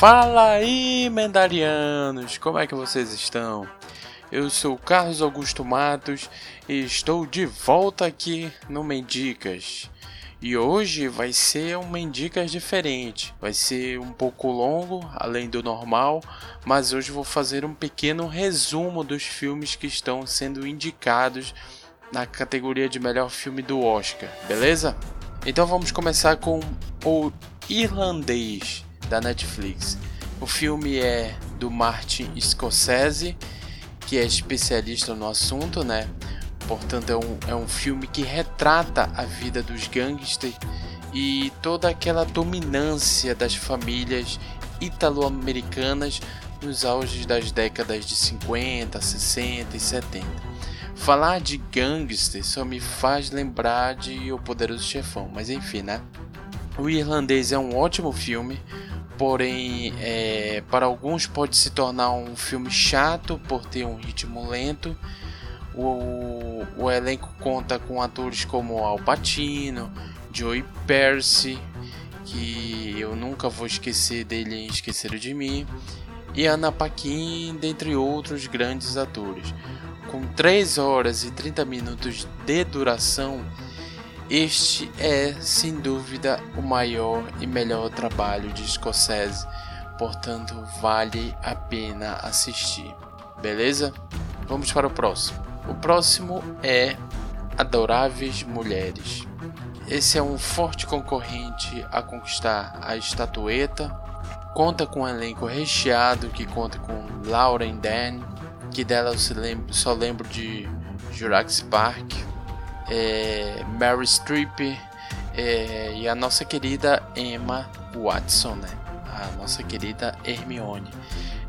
Fala 0.00 0.52
aí, 0.52 1.10
mendarianos! 1.10 2.38
Como 2.38 2.58
é 2.58 2.66
que 2.66 2.74
vocês 2.74 3.12
estão? 3.12 3.68
Eu 4.32 4.48
sou 4.48 4.78
Carlos 4.78 5.20
Augusto 5.20 5.62
Matos 5.62 6.30
e 6.66 6.80
estou 6.80 7.26
de 7.26 7.44
volta 7.44 8.06
aqui 8.06 8.50
no 8.66 8.82
Mendicas. 8.82 9.90
E 10.40 10.56
hoje 10.56 11.06
vai 11.06 11.34
ser 11.34 11.76
um 11.76 11.86
Mendicas 11.86 12.50
diferente. 12.50 13.34
Vai 13.38 13.52
ser 13.52 14.00
um 14.00 14.10
pouco 14.10 14.50
longo, 14.50 15.06
além 15.14 15.50
do 15.50 15.62
normal, 15.62 16.22
mas 16.64 16.94
hoje 16.94 17.12
vou 17.12 17.22
fazer 17.22 17.62
um 17.62 17.74
pequeno 17.74 18.26
resumo 18.26 19.04
dos 19.04 19.24
filmes 19.24 19.76
que 19.76 19.86
estão 19.86 20.26
sendo 20.26 20.66
indicados 20.66 21.54
na 22.10 22.24
categoria 22.24 22.88
de 22.88 22.98
melhor 22.98 23.28
filme 23.28 23.60
do 23.60 23.84
Oscar, 23.84 24.30
beleza? 24.48 24.96
Então 25.44 25.66
vamos 25.66 25.92
começar 25.92 26.36
com 26.36 26.58
o 27.04 27.30
Irlandês 27.68 28.88
da 29.10 29.20
Netflix. 29.20 29.98
O 30.40 30.46
filme 30.46 30.98
é 30.98 31.36
do 31.58 31.68
Martin 31.70 32.30
Scorsese, 32.40 33.36
que 34.06 34.16
é 34.16 34.24
especialista 34.24 35.14
no 35.14 35.28
assunto, 35.28 35.84
né? 35.84 36.08
Portanto, 36.66 37.10
é 37.10 37.16
um, 37.16 37.38
é 37.48 37.54
um 37.54 37.66
filme 37.66 38.06
que 38.06 38.22
retrata 38.22 39.10
a 39.14 39.24
vida 39.24 39.62
dos 39.62 39.88
gangsters 39.88 40.54
e 41.12 41.52
toda 41.60 41.88
aquela 41.88 42.24
dominância 42.24 43.34
das 43.34 43.54
famílias 43.54 44.38
italo-americanas 44.80 46.20
nos 46.62 46.84
auges 46.84 47.26
das 47.26 47.50
décadas 47.50 48.06
de 48.06 48.14
50, 48.14 49.00
60 49.00 49.76
e 49.76 49.80
70. 49.80 50.26
Falar 50.94 51.40
de 51.40 51.56
gangster 51.56 52.44
só 52.44 52.64
me 52.64 52.78
faz 52.78 53.30
lembrar 53.30 53.96
de 53.96 54.30
O 54.32 54.38
Poderoso 54.38 54.84
Chefão, 54.84 55.28
mas 55.32 55.50
enfim, 55.50 55.82
né? 55.82 56.00
O 56.78 56.88
Irlandês 56.88 57.52
é 57.52 57.58
um 57.58 57.76
ótimo 57.76 58.12
filme, 58.12 58.60
porém 59.20 59.92
é, 60.00 60.62
para 60.70 60.86
alguns 60.86 61.26
pode 61.26 61.54
se 61.54 61.68
tornar 61.68 62.10
um 62.10 62.34
filme 62.34 62.70
chato 62.70 63.38
por 63.46 63.66
ter 63.66 63.84
um 63.84 63.96
ritmo 63.96 64.48
lento. 64.48 64.96
O, 65.74 66.64
o 66.78 66.90
elenco 66.90 67.28
conta 67.38 67.78
com 67.78 68.00
atores 68.00 68.46
como 68.46 68.82
Al 68.82 68.98
Pacino, 68.98 69.92
Joey 70.32 70.64
Percy, 70.86 71.58
que 72.24 72.96
eu 72.98 73.14
nunca 73.14 73.50
vou 73.50 73.66
esquecer 73.66 74.24
dele 74.24 74.54
em 74.54 74.66
Esqueceram 74.68 75.18
de 75.18 75.34
Mim, 75.34 75.66
e 76.34 76.46
Anna 76.46 76.72
Paquin, 76.72 77.58
dentre 77.60 77.94
outros 77.94 78.46
grandes 78.46 78.96
atores. 78.96 79.54
Com 80.10 80.26
3 80.28 80.78
horas 80.78 81.24
e 81.24 81.30
30 81.30 81.62
minutos 81.66 82.26
de 82.46 82.64
duração, 82.64 83.44
este 84.30 84.88
é, 84.96 85.34
sem 85.40 85.74
dúvida, 85.80 86.40
o 86.56 86.62
maior 86.62 87.24
e 87.40 87.48
melhor 87.48 87.90
trabalho 87.90 88.52
de 88.52 88.64
Scorsese, 88.70 89.44
portanto, 89.98 90.54
vale 90.80 91.34
a 91.42 91.56
pena 91.56 92.12
assistir. 92.22 92.94
Beleza? 93.42 93.92
Vamos 94.46 94.72
para 94.72 94.86
o 94.86 94.90
próximo. 94.90 95.42
O 95.68 95.74
próximo 95.74 96.44
é 96.62 96.96
Adoráveis 97.58 98.44
Mulheres. 98.44 99.26
Esse 99.88 100.16
é 100.16 100.22
um 100.22 100.38
forte 100.38 100.86
concorrente 100.86 101.84
a 101.90 102.00
conquistar 102.00 102.78
a 102.80 102.96
estatueta. 102.96 103.88
Conta 104.54 104.86
com 104.86 105.00
um 105.00 105.08
elenco 105.08 105.44
recheado 105.44 106.28
que 106.28 106.46
conta 106.46 106.78
com 106.78 107.28
Lauren 107.28 107.76
Dan, 107.78 108.20
que 108.70 108.84
dela 108.84 109.10
eu 109.10 109.18
só 109.72 109.92
lembro 109.92 110.28
de 110.28 110.68
Jurassic 111.10 111.68
Park, 111.68 112.29
é, 112.90 113.64
Mary 113.78 114.06
Streep 114.06 114.60
é, 115.34 115.92
e 115.94 116.08
a 116.08 116.14
nossa 116.14 116.44
querida 116.44 117.02
Emma 117.16 117.70
Watson, 117.94 118.56
né? 118.56 118.68
a 119.06 119.36
nossa 119.36 119.62
querida 119.62 120.16
Hermione. 120.24 120.90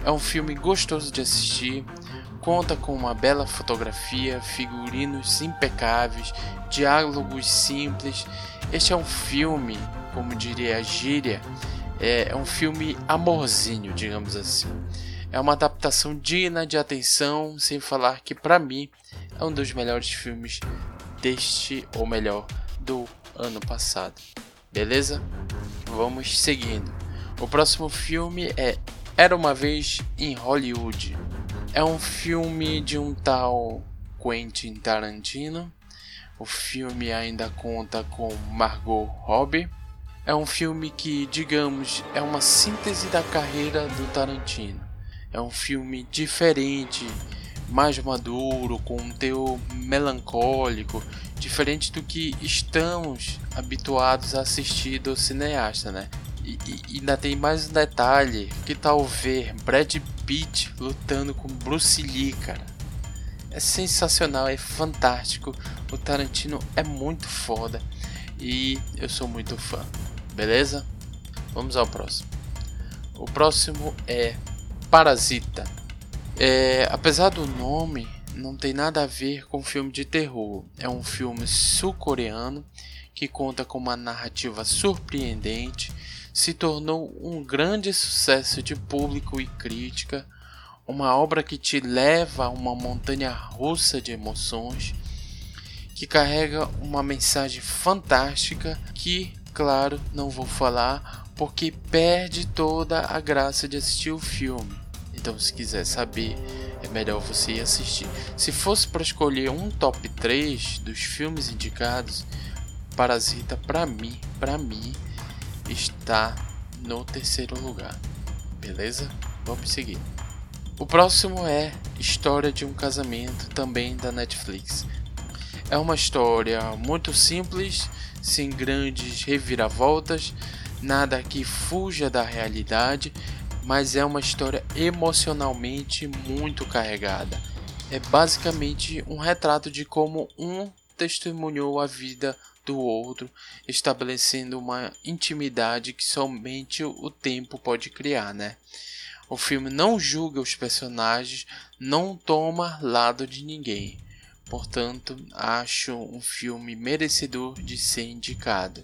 É 0.03 0.11
um 0.11 0.19
filme 0.19 0.53
gostoso 0.55 1.11
de 1.11 1.21
assistir, 1.21 1.85
conta 2.39 2.75
com 2.75 2.93
uma 2.93 3.13
bela 3.13 3.45
fotografia, 3.45 4.41
figurinos 4.41 5.41
impecáveis, 5.41 6.33
diálogos 6.69 7.49
simples. 7.49 8.25
Este 8.73 8.93
é 8.93 8.95
um 8.95 9.05
filme, 9.05 9.77
como 10.13 10.35
diria 10.35 10.77
a 10.77 10.81
gíria, 10.81 11.41
é, 11.99 12.29
é 12.29 12.35
um 12.35 12.45
filme 12.45 12.97
amorzinho, 13.07 13.93
digamos 13.93 14.35
assim. 14.35 14.71
É 15.31 15.39
uma 15.39 15.53
adaptação 15.53 16.15
digna 16.15 16.65
de 16.65 16.77
atenção, 16.77 17.57
sem 17.57 17.79
falar 17.79 18.21
que 18.21 18.35
para 18.35 18.59
mim 18.59 18.89
é 19.41 19.43
um 19.43 19.51
dos 19.51 19.73
melhores 19.73 20.11
filmes 20.11 20.59
deste, 21.19 21.87
ou 21.97 22.05
melhor, 22.05 22.45
do 22.79 23.07
ano 23.35 23.59
passado. 23.59 24.21
Beleza? 24.71 25.19
Vamos 25.87 26.39
seguindo. 26.39 26.93
O 27.39 27.47
próximo 27.47 27.89
filme 27.89 28.53
é 28.55 28.77
Era 29.17 29.35
uma 29.35 29.53
vez 29.53 29.99
em 30.15 30.35
Hollywood. 30.35 31.17
É 31.73 31.83
um 31.83 31.97
filme 31.97 32.81
de 32.81 32.99
um 32.99 33.15
tal 33.15 33.81
Quentin 34.21 34.75
Tarantino. 34.75 35.73
O 36.37 36.45
filme 36.45 37.11
ainda 37.11 37.49
conta 37.49 38.03
com 38.03 38.31
Margot 38.51 39.05
Robbie. 39.05 39.67
É 40.23 40.35
um 40.35 40.45
filme 40.45 40.91
que, 40.91 41.25
digamos, 41.25 42.03
é 42.13 42.21
uma 42.21 42.41
síntese 42.41 43.07
da 43.07 43.23
carreira 43.23 43.87
do 43.87 44.13
Tarantino. 44.13 44.79
É 45.33 45.41
um 45.41 45.49
filme 45.49 46.07
diferente 46.11 47.07
mais 47.71 47.97
maduro, 47.99 48.77
com 48.79 48.97
um 48.97 49.09
teor 49.11 49.57
melancólico, 49.73 51.03
diferente 51.39 51.91
do 51.91 52.03
que 52.03 52.35
estamos 52.41 53.39
habituados 53.55 54.35
a 54.35 54.41
assistir 54.41 54.99
do 54.99 55.15
cineasta, 55.15 55.91
né? 55.91 56.09
E, 56.43 56.57
e, 56.67 56.99
ainda 56.99 57.15
tem 57.15 57.35
mais 57.35 57.69
um 57.69 57.73
detalhe, 57.73 58.51
que 58.65 58.75
tal 58.75 59.03
ver 59.05 59.53
Brad 59.63 59.95
Pitt 60.25 60.73
lutando 60.79 61.33
com 61.33 61.47
Bruce 61.47 62.01
Lee, 62.01 62.33
cara? 62.33 62.65
É 63.49 63.59
sensacional, 63.59 64.47
é 64.47 64.57
fantástico. 64.57 65.53
O 65.91 65.97
Tarantino 65.97 66.59
é 66.75 66.83
muito 66.83 67.27
foda 67.27 67.81
e 68.39 68.79
eu 68.97 69.09
sou 69.09 69.27
muito 69.27 69.57
fã. 69.57 69.85
Beleza? 70.33 70.85
Vamos 71.53 71.75
ao 71.75 71.85
próximo. 71.85 72.29
O 73.13 73.25
próximo 73.25 73.93
é 74.07 74.35
Parasita. 74.89 75.80
É, 76.43 76.87
apesar 76.89 77.29
do 77.29 77.45
nome, 77.45 78.07
não 78.33 78.57
tem 78.57 78.73
nada 78.73 79.03
a 79.03 79.05
ver 79.05 79.45
com 79.45 79.61
filme 79.61 79.91
de 79.91 80.03
terror. 80.03 80.65
É 80.79 80.89
um 80.89 81.03
filme 81.03 81.45
sul-coreano 81.45 82.65
que 83.13 83.27
conta 83.27 83.63
com 83.63 83.77
uma 83.77 83.95
narrativa 83.95 84.65
surpreendente, 84.65 85.93
se 86.33 86.55
tornou 86.55 87.15
um 87.21 87.43
grande 87.43 87.93
sucesso 87.93 88.63
de 88.63 88.75
público 88.75 89.39
e 89.39 89.45
crítica, 89.45 90.25
uma 90.87 91.15
obra 91.15 91.43
que 91.43 91.59
te 91.59 91.79
leva 91.79 92.45
a 92.45 92.49
uma 92.49 92.73
montanha 92.73 93.29
russa 93.29 94.01
de 94.01 94.11
emoções, 94.11 94.95
que 95.95 96.07
carrega 96.07 96.65
uma 96.81 97.03
mensagem 97.03 97.61
fantástica 97.61 98.79
que, 98.95 99.31
claro, 99.53 100.01
não 100.11 100.27
vou 100.27 100.47
falar 100.47 101.27
porque 101.35 101.71
perde 101.71 102.47
toda 102.47 103.01
a 103.01 103.19
graça 103.19 103.67
de 103.67 103.77
assistir 103.77 104.09
o 104.09 104.17
filme. 104.17 104.80
Então, 105.21 105.37
se 105.37 105.53
quiser 105.53 105.85
saber, 105.85 106.35
é 106.81 106.87
melhor 106.87 107.21
você 107.21 107.53
ir 107.53 107.61
assistir. 107.61 108.07
Se 108.35 108.51
fosse 108.51 108.87
para 108.87 109.03
escolher 109.03 109.51
um 109.51 109.69
top 109.69 110.09
3 110.09 110.79
dos 110.79 110.99
filmes 110.99 111.49
indicados, 111.49 112.25
Parasita 112.95 113.55
para 113.55 113.85
mim, 113.85 114.19
para 114.39 114.57
mim 114.57 114.91
está 115.69 116.35
no 116.81 117.05
terceiro 117.05 117.57
lugar. 117.61 117.95
Beleza? 118.59 119.09
Vamos 119.45 119.69
seguir. 119.69 119.99
O 120.79 120.87
próximo 120.87 121.45
é 121.45 121.71
História 121.99 122.51
de 122.51 122.65
um 122.65 122.73
Casamento, 122.73 123.47
também 123.49 123.95
da 123.95 124.11
Netflix. 124.11 124.87
É 125.69 125.77
uma 125.77 125.93
história 125.93 126.59
muito 126.75 127.13
simples, 127.13 127.87
sem 128.23 128.49
grandes 128.49 129.21
reviravoltas, 129.21 130.33
nada 130.81 131.21
que 131.21 131.43
fuja 131.43 132.09
da 132.09 132.23
realidade, 132.23 133.13
mas 133.63 133.95
é 133.95 134.03
uma 134.03 134.19
história 134.19 134.63
emocionalmente 134.75 136.07
muito 136.07 136.65
carregada. 136.65 137.41
É 137.89 137.99
basicamente 137.99 139.03
um 139.07 139.17
retrato 139.17 139.69
de 139.69 139.85
como 139.85 140.29
um 140.37 140.69
testemunhou 140.97 141.79
a 141.79 141.87
vida 141.87 142.37
do 142.65 142.77
outro, 142.77 143.29
estabelecendo 143.67 144.57
uma 144.57 144.93
intimidade 145.03 145.93
que 145.93 146.03
somente 146.03 146.83
o 146.83 147.09
tempo 147.09 147.57
pode 147.57 147.89
criar, 147.89 148.33
né? 148.33 148.55
O 149.29 149.37
filme 149.37 149.69
não 149.69 149.99
julga 149.99 150.41
os 150.41 150.55
personagens, 150.55 151.47
não 151.79 152.17
toma 152.17 152.77
lado 152.81 153.25
de 153.25 153.43
ninguém. 153.43 153.97
Portanto, 154.45 155.17
acho 155.31 155.93
um 155.93 156.19
filme 156.19 156.75
merecedor 156.75 157.53
de 157.61 157.77
ser 157.77 158.03
indicado. 158.03 158.83